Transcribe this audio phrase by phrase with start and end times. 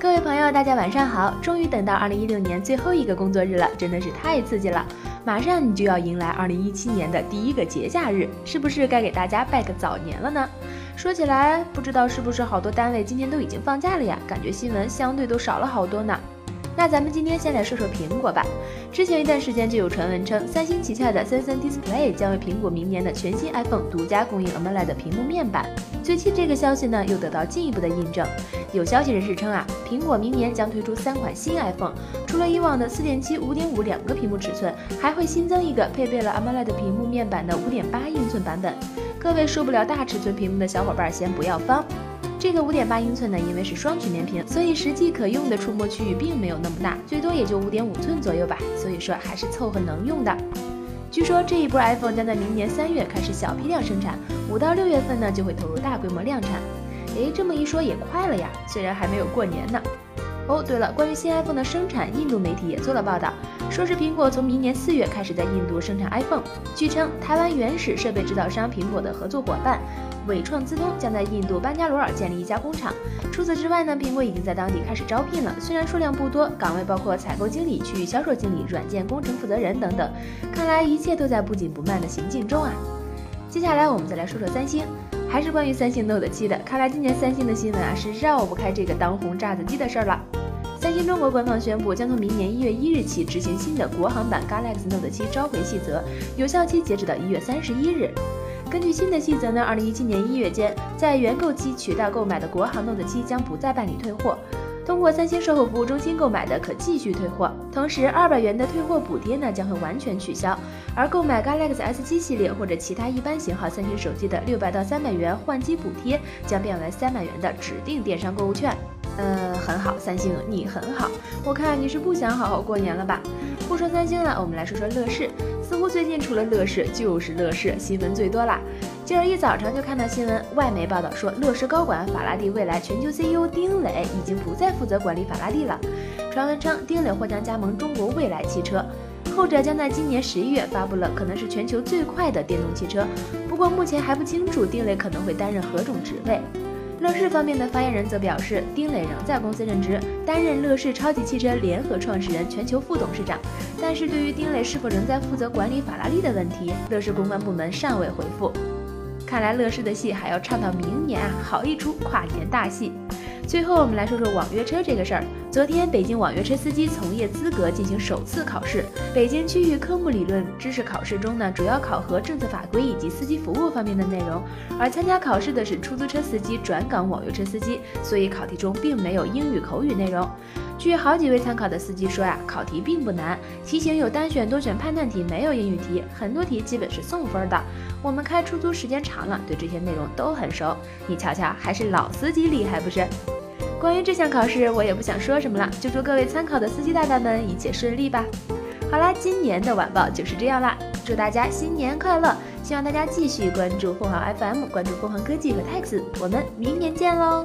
[0.00, 1.34] 各位朋友，大家晚上好！
[1.42, 4.86] 终于等到二零一六年最后一个工作日了，真的是太刺激了！
[5.24, 10.48] 马上你就要迎来二零一七年的第一个节假日，是不是该给大家拜个早年了呢？
[10.96, 14.16] 说起来，不知道是不是好多单位今天都已经放假了呀？
[14.24, 16.16] 感觉新闻相对都少了好多呢。
[16.78, 18.46] 那咱们今天先来说说苹果吧。
[18.92, 25.68] 之前一段时间就有传闻称，三星旗下的三星 Display 将为苹果明年的全新 iPhone 独家供应 AMOLED 屏幕面板。
[26.04, 28.24] 最近这个消息呢，又得到进一步的印证。
[28.72, 31.94] 有消息人士称啊，苹果明年将推出三款新 iPhone，
[32.28, 38.72] 除了以往的4.7、5.5两个屏幕尺寸，还会新增一个配备了 AMOLED 屏幕面板的5.8英寸版本。
[39.18, 41.84] 各位受不了大尺寸屏幕的小伙伴先不要慌。
[42.40, 50.36] 这个五点八英寸呢，因为是双曲面屏，所以实际可用的触摸区域并没有那么大，最多也就五点五寸左右吧，所以说还是凑合能用的。
[51.10, 54.16] 据说这一波 iPhone 将在明年三月开始小批量生产，
[54.48, 56.52] 五到六月份呢就会投入大规模量产。
[57.16, 59.82] 诶，这么一说也快了呀，虽然还没有过年呢。
[60.48, 63.32] 哦，对了，关于新 iPhone 的生产，印度媒体也做了报道，
[63.70, 66.42] 说是苹果从明年四月开始在印度生产 iPhone。
[66.74, 69.78] 据称，台湾原始设备制造商苹果的合作伙伴。
[70.26, 72.92] 伟创资通将在印度班加罗尔建立一家工厂。
[73.32, 80.10] 除此之外呢，苹果已经在当地开始招聘了，虽然数量不多，岗位包括采购经理、区域销售经理、软件工程负责人等等。
[80.52, 82.72] 看来一切都在不紧不慢的行进中啊。
[83.50, 84.84] 接下来我们再来说说三星，
[85.28, 86.58] 还是关于三星 Note 7的。
[86.64, 90.18] 看来今年三星的新闻啊是绕不开这个当红炸子鸡的事儿了。
[90.80, 96.02] 三星中国官方宣布，将从明年一月一日起执行新的国行版 Galaxy Note 7召回细则，
[96.36, 98.10] 有效期截止到一月三十一日。
[98.70, 104.38] 根据新的细则呢，二零一七年一月间，在原购机渠道购买的国行 Note 7将不再办理退货，
[104.88, 107.52] 通过三星售后服务中心购买的可继续退货。
[107.70, 110.58] 同时，二百元的退货补贴呢将会完全取消，
[110.96, 118.74] 而购买 Galaxy S7 系列或者其他一般型号三星手机的六百到三百元换机补贴将变为三百元的指定电商购物券。
[119.18, 121.10] 呃，很好，三星你很好，
[121.44, 123.20] 我看你是不想好好过年了吧？
[123.68, 125.28] 不说三星了，我们来说说乐视。
[125.62, 128.58] 似乎最近除了乐视就是乐视，新闻最多啦。
[129.08, 135.80] 今儿一早上就看到新闻，外媒报道说，乐视高管法拉第未来全球 CEO 丁磊已经不再负责管理法拉第了。
[136.30, 138.84] 传闻称，丁磊或将加盟中国未来汽车，
[139.34, 143.06] 后者将在今年十一月发布了可能是全球最快的电动汽车。
[143.48, 146.38] 不过目前还不清楚丁磊可能会担任何种职位。
[147.00, 153.38] 乐视方面的发言人则表示，丁磊仍在公司任职，担任乐视超级汽车联合创始人、全球副董事长。
[153.80, 158.52] 但是对于丁磊是否仍在负责管理法拉利的问题，乐视公关部门尚未回复。
[159.28, 162.92] 看来乐视的戏还要唱到明年啊，好一出跨年大戏。
[163.46, 165.24] 最后，我们来说说网约车这个事儿。
[165.50, 168.84] 昨天，北京网约车司机从业资格进行首次考试。
[169.14, 174.42] 北京区域科目理论知识考试中呢，主要考核政策法规以及司机服务方面的内容。
[174.78, 180.28] 而参加考试的是出租车司机转岗网约车司机，所以考题中并没有英语口语内容。
[180.78, 187.58] 据好几位参考的司机说呀，考题并不难，题型有单选、多选、判断题，没有英语题，很多题基本是送分的。
[188.02, 190.76] 我们开出租时间长了，对这些内容都很熟。
[191.06, 193.06] 你瞧瞧，还是老司机厉害不是？
[193.80, 198.24] 关于这项考试，我也不想说什么了，就祝各位参考的司机大大们一切顺利吧。
[198.90, 207.44] 好啦，今年的晚报就是这样啦，祝大家新年快乐，希望大家继续关注凤凰 FM，关注凤凰科技和 Tax，我们明年见喽。